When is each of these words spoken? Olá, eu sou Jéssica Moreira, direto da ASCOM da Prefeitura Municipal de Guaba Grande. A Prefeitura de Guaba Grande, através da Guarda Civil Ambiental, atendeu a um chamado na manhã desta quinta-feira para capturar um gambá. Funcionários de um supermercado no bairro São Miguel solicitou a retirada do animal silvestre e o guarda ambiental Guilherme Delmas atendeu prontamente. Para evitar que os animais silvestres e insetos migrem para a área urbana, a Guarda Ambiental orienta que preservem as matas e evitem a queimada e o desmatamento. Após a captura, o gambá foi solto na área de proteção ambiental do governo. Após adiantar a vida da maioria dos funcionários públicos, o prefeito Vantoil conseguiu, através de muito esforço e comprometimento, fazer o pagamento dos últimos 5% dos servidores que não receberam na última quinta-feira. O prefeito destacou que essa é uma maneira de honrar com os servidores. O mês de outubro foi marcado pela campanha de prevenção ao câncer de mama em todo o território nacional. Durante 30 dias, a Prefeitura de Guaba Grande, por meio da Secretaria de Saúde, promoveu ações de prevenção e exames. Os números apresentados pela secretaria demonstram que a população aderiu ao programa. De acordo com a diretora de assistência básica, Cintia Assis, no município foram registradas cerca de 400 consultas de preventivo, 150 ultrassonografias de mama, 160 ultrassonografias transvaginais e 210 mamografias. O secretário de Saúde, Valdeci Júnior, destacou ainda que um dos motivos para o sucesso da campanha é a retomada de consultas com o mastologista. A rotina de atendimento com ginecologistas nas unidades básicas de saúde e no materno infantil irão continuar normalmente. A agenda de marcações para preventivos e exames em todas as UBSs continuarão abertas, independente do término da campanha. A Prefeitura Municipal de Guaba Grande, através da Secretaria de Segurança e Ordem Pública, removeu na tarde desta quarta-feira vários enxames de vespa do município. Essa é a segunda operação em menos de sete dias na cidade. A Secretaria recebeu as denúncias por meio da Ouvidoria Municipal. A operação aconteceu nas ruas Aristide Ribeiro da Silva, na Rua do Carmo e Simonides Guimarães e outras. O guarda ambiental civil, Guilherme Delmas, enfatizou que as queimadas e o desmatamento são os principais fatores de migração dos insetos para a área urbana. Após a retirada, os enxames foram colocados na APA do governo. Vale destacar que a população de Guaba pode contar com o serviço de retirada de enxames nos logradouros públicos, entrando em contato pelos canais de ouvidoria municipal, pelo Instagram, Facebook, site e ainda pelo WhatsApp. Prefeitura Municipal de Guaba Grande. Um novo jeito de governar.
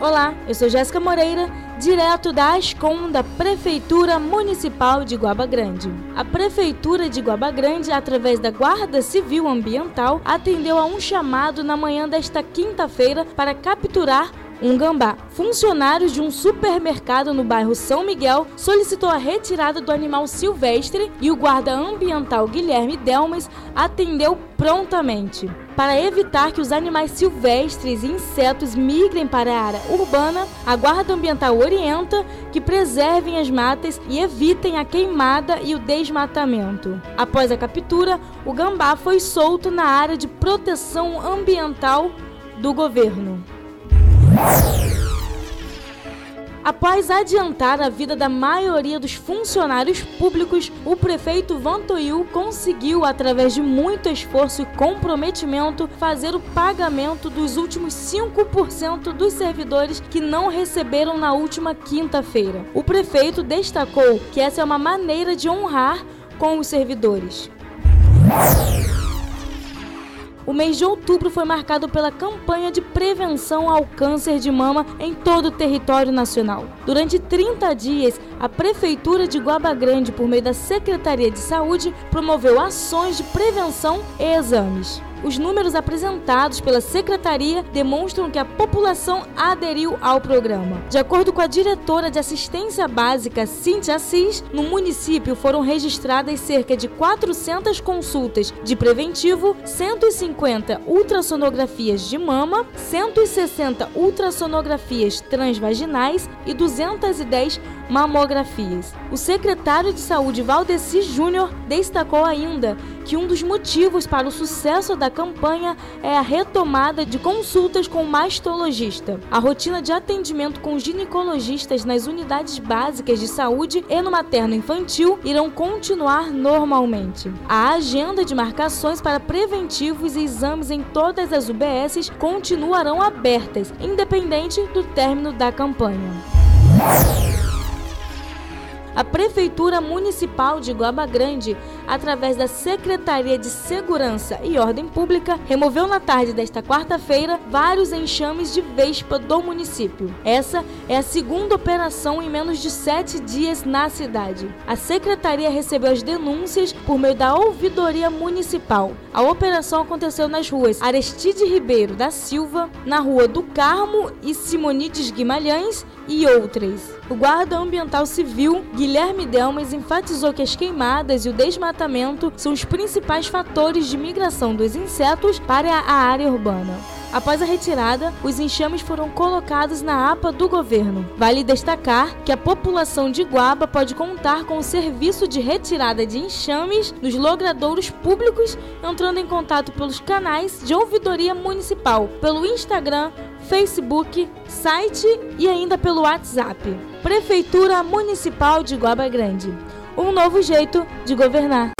Olá, 0.00 0.32
eu 0.48 0.54
sou 0.54 0.66
Jéssica 0.66 0.98
Moreira, 0.98 1.46
direto 1.78 2.32
da 2.32 2.54
ASCOM 2.54 3.10
da 3.10 3.22
Prefeitura 3.22 4.18
Municipal 4.18 5.04
de 5.04 5.14
Guaba 5.14 5.44
Grande. 5.44 5.92
A 6.16 6.24
Prefeitura 6.24 7.10
de 7.10 7.20
Guaba 7.20 7.50
Grande, 7.50 7.92
através 7.92 8.40
da 8.40 8.50
Guarda 8.50 9.02
Civil 9.02 9.46
Ambiental, 9.46 10.22
atendeu 10.24 10.78
a 10.78 10.86
um 10.86 10.98
chamado 10.98 11.62
na 11.62 11.76
manhã 11.76 12.08
desta 12.08 12.42
quinta-feira 12.42 13.26
para 13.36 13.52
capturar 13.52 14.32
um 14.62 14.76
gambá. 14.76 15.16
Funcionários 15.30 16.12
de 16.12 16.20
um 16.20 16.30
supermercado 16.30 17.32
no 17.32 17.44
bairro 17.44 17.74
São 17.74 18.04
Miguel 18.04 18.46
solicitou 18.56 19.08
a 19.08 19.16
retirada 19.16 19.80
do 19.80 19.92
animal 19.92 20.26
silvestre 20.26 21.10
e 21.20 21.30
o 21.30 21.36
guarda 21.36 21.72
ambiental 21.72 22.46
Guilherme 22.46 22.96
Delmas 22.96 23.50
atendeu 23.74 24.38
prontamente. 24.56 25.50
Para 25.74 25.98
evitar 25.98 26.52
que 26.52 26.60
os 26.60 26.72
animais 26.72 27.12
silvestres 27.12 28.02
e 28.02 28.08
insetos 28.08 28.74
migrem 28.74 29.26
para 29.26 29.50
a 29.50 29.62
área 29.62 29.80
urbana, 29.88 30.46
a 30.66 30.76
Guarda 30.76 31.14
Ambiental 31.14 31.56
orienta 31.56 32.26
que 32.52 32.60
preservem 32.60 33.38
as 33.38 33.48
matas 33.48 33.98
e 34.06 34.18
evitem 34.18 34.76
a 34.76 34.84
queimada 34.84 35.58
e 35.62 35.74
o 35.74 35.78
desmatamento. 35.78 37.00
Após 37.16 37.50
a 37.50 37.56
captura, 37.56 38.20
o 38.44 38.52
gambá 38.52 38.96
foi 38.96 39.18
solto 39.20 39.70
na 39.70 39.84
área 39.84 40.18
de 40.18 40.28
proteção 40.28 41.18
ambiental 41.18 42.10
do 42.58 42.74
governo. 42.74 43.42
Após 46.62 47.10
adiantar 47.10 47.80
a 47.80 47.88
vida 47.88 48.14
da 48.14 48.28
maioria 48.28 49.00
dos 49.00 49.14
funcionários 49.14 50.02
públicos, 50.02 50.70
o 50.84 50.94
prefeito 50.94 51.58
Vantoil 51.58 52.26
conseguiu, 52.32 53.04
através 53.04 53.54
de 53.54 53.62
muito 53.62 54.08
esforço 54.08 54.62
e 54.62 54.66
comprometimento, 54.76 55.88
fazer 55.98 56.34
o 56.34 56.40
pagamento 56.40 57.30
dos 57.30 57.56
últimos 57.56 57.94
5% 57.94 59.12
dos 59.12 59.32
servidores 59.32 60.00
que 60.10 60.20
não 60.20 60.48
receberam 60.48 61.16
na 61.16 61.32
última 61.32 61.74
quinta-feira. 61.74 62.64
O 62.74 62.84
prefeito 62.84 63.42
destacou 63.42 64.20
que 64.30 64.40
essa 64.40 64.60
é 64.60 64.64
uma 64.64 64.78
maneira 64.78 65.34
de 65.34 65.48
honrar 65.48 66.04
com 66.38 66.58
os 66.58 66.66
servidores. 66.66 67.50
O 70.46 70.52
mês 70.52 70.78
de 70.78 70.84
outubro 70.84 71.30
foi 71.30 71.44
marcado 71.44 71.88
pela 71.88 72.10
campanha 72.10 72.70
de 72.70 72.80
prevenção 72.80 73.68
ao 73.68 73.84
câncer 73.84 74.38
de 74.38 74.50
mama 74.50 74.86
em 74.98 75.14
todo 75.14 75.46
o 75.46 75.50
território 75.50 76.12
nacional. 76.12 76.64
Durante 76.86 77.18
30 77.18 77.74
dias, 77.74 78.20
a 78.38 78.48
Prefeitura 78.48 79.28
de 79.28 79.38
Guaba 79.38 79.74
Grande, 79.74 80.12
por 80.12 80.26
meio 80.26 80.42
da 80.42 80.54
Secretaria 80.54 81.30
de 81.30 81.38
Saúde, 81.38 81.94
promoveu 82.10 82.60
ações 82.60 83.16
de 83.16 83.22
prevenção 83.24 84.00
e 84.18 84.24
exames. 84.24 85.02
Os 85.22 85.36
números 85.36 85.74
apresentados 85.74 86.60
pela 86.60 86.80
secretaria 86.80 87.62
demonstram 87.62 88.30
que 88.30 88.38
a 88.38 88.44
população 88.44 89.24
aderiu 89.36 89.98
ao 90.00 90.20
programa. 90.20 90.82
De 90.88 90.96
acordo 90.96 91.30
com 91.32 91.42
a 91.42 91.46
diretora 91.46 92.10
de 92.10 92.18
assistência 92.18 92.88
básica, 92.88 93.44
Cintia 93.44 93.96
Assis, 93.96 94.42
no 94.52 94.62
município 94.62 95.36
foram 95.36 95.60
registradas 95.60 96.40
cerca 96.40 96.74
de 96.74 96.88
400 96.88 97.80
consultas 97.80 98.52
de 98.64 98.74
preventivo, 98.74 99.54
150 99.64 100.80
ultrassonografias 100.86 102.08
de 102.08 102.16
mama, 102.16 102.66
160 102.74 103.90
ultrassonografias 103.94 105.20
transvaginais 105.20 106.30
e 106.46 106.54
210 106.54 107.60
mamografias. 107.90 108.94
O 109.10 109.16
secretário 109.16 109.92
de 109.92 110.00
Saúde, 110.00 110.42
Valdeci 110.42 111.02
Júnior, 111.02 111.52
destacou 111.68 112.24
ainda 112.24 112.76
que 113.10 113.16
um 113.16 113.26
dos 113.26 113.42
motivos 113.42 114.06
para 114.06 114.28
o 114.28 114.30
sucesso 114.30 114.94
da 114.94 115.10
campanha 115.10 115.76
é 116.00 116.16
a 116.16 116.20
retomada 116.20 117.04
de 117.04 117.18
consultas 117.18 117.88
com 117.88 118.04
o 118.04 118.06
mastologista. 118.06 119.18
A 119.28 119.40
rotina 119.40 119.82
de 119.82 119.90
atendimento 119.90 120.60
com 120.60 120.78
ginecologistas 120.78 121.84
nas 121.84 122.06
unidades 122.06 122.60
básicas 122.60 123.18
de 123.18 123.26
saúde 123.26 123.84
e 123.88 124.00
no 124.00 124.12
materno 124.12 124.54
infantil 124.54 125.18
irão 125.24 125.50
continuar 125.50 126.30
normalmente. 126.30 127.32
A 127.48 127.70
agenda 127.70 128.24
de 128.24 128.32
marcações 128.32 129.00
para 129.00 129.18
preventivos 129.18 130.14
e 130.14 130.22
exames 130.22 130.70
em 130.70 130.80
todas 130.80 131.32
as 131.32 131.48
UBSs 131.48 132.10
continuarão 132.10 133.02
abertas, 133.02 133.74
independente 133.80 134.64
do 134.68 134.84
término 134.84 135.32
da 135.32 135.50
campanha. 135.50 136.12
A 139.00 139.04
Prefeitura 139.04 139.80
Municipal 139.80 140.60
de 140.60 140.74
Guaba 140.74 141.06
Grande, 141.06 141.56
através 141.88 142.36
da 142.36 142.46
Secretaria 142.46 143.38
de 143.38 143.46
Segurança 143.46 144.38
e 144.44 144.58
Ordem 144.58 144.86
Pública, 144.86 145.40
removeu 145.46 145.86
na 145.86 145.98
tarde 145.98 146.34
desta 146.34 146.62
quarta-feira 146.62 147.40
vários 147.48 147.94
enxames 147.94 148.52
de 148.52 148.60
vespa 148.60 149.18
do 149.18 149.42
município. 149.42 150.14
Essa 150.22 150.62
é 150.86 150.98
a 150.98 151.02
segunda 151.02 151.54
operação 151.54 152.20
em 152.20 152.28
menos 152.28 152.58
de 152.58 152.70
sete 152.70 153.18
dias 153.20 153.64
na 153.64 153.88
cidade. 153.88 154.54
A 154.66 154.76
Secretaria 154.76 155.48
recebeu 155.48 155.92
as 155.92 156.02
denúncias 156.02 156.70
por 156.70 156.98
meio 156.98 157.14
da 157.14 157.34
Ouvidoria 157.34 158.10
Municipal. 158.10 158.92
A 159.14 159.22
operação 159.22 159.80
aconteceu 159.80 160.28
nas 160.28 160.50
ruas 160.50 160.82
Aristide 160.82 161.46
Ribeiro 161.46 161.94
da 161.94 162.10
Silva, 162.10 162.68
na 162.84 163.00
Rua 163.00 163.26
do 163.26 163.44
Carmo 163.44 164.12
e 164.22 164.34
Simonides 164.34 165.10
Guimarães 165.10 165.86
e 166.06 166.26
outras. 166.26 166.99
O 167.10 167.16
guarda 167.16 167.58
ambiental 167.58 168.06
civil, 168.06 168.64
Guilherme 168.72 169.26
Delmas, 169.26 169.72
enfatizou 169.72 170.32
que 170.32 170.42
as 170.42 170.54
queimadas 170.54 171.26
e 171.26 171.28
o 171.28 171.32
desmatamento 171.32 172.32
são 172.36 172.52
os 172.52 172.64
principais 172.64 173.26
fatores 173.26 173.88
de 173.88 173.98
migração 173.98 174.54
dos 174.54 174.76
insetos 174.76 175.40
para 175.40 175.74
a 175.74 175.92
área 175.92 176.30
urbana. 176.30 176.99
Após 177.12 177.42
a 177.42 177.44
retirada, 177.44 178.14
os 178.22 178.38
enxames 178.38 178.80
foram 178.80 179.10
colocados 179.10 179.82
na 179.82 180.12
APA 180.12 180.30
do 180.30 180.48
governo. 180.48 181.04
Vale 181.16 181.42
destacar 181.42 182.14
que 182.24 182.30
a 182.30 182.36
população 182.36 183.10
de 183.10 183.24
Guaba 183.24 183.66
pode 183.66 183.96
contar 183.96 184.44
com 184.44 184.58
o 184.58 184.62
serviço 184.62 185.26
de 185.26 185.40
retirada 185.40 186.06
de 186.06 186.18
enxames 186.18 186.94
nos 187.02 187.16
logradouros 187.16 187.90
públicos, 187.90 188.56
entrando 188.88 189.18
em 189.18 189.26
contato 189.26 189.72
pelos 189.72 189.98
canais 189.98 190.62
de 190.64 190.72
ouvidoria 190.72 191.34
municipal, 191.34 192.08
pelo 192.20 192.46
Instagram, 192.46 193.10
Facebook, 193.48 194.30
site 194.46 195.08
e 195.36 195.48
ainda 195.48 195.76
pelo 195.76 196.02
WhatsApp. 196.02 196.78
Prefeitura 197.02 197.82
Municipal 197.82 198.62
de 198.62 198.76
Guaba 198.76 199.08
Grande. 199.08 199.52
Um 199.96 200.12
novo 200.12 200.40
jeito 200.42 200.86
de 201.04 201.16
governar. 201.16 201.79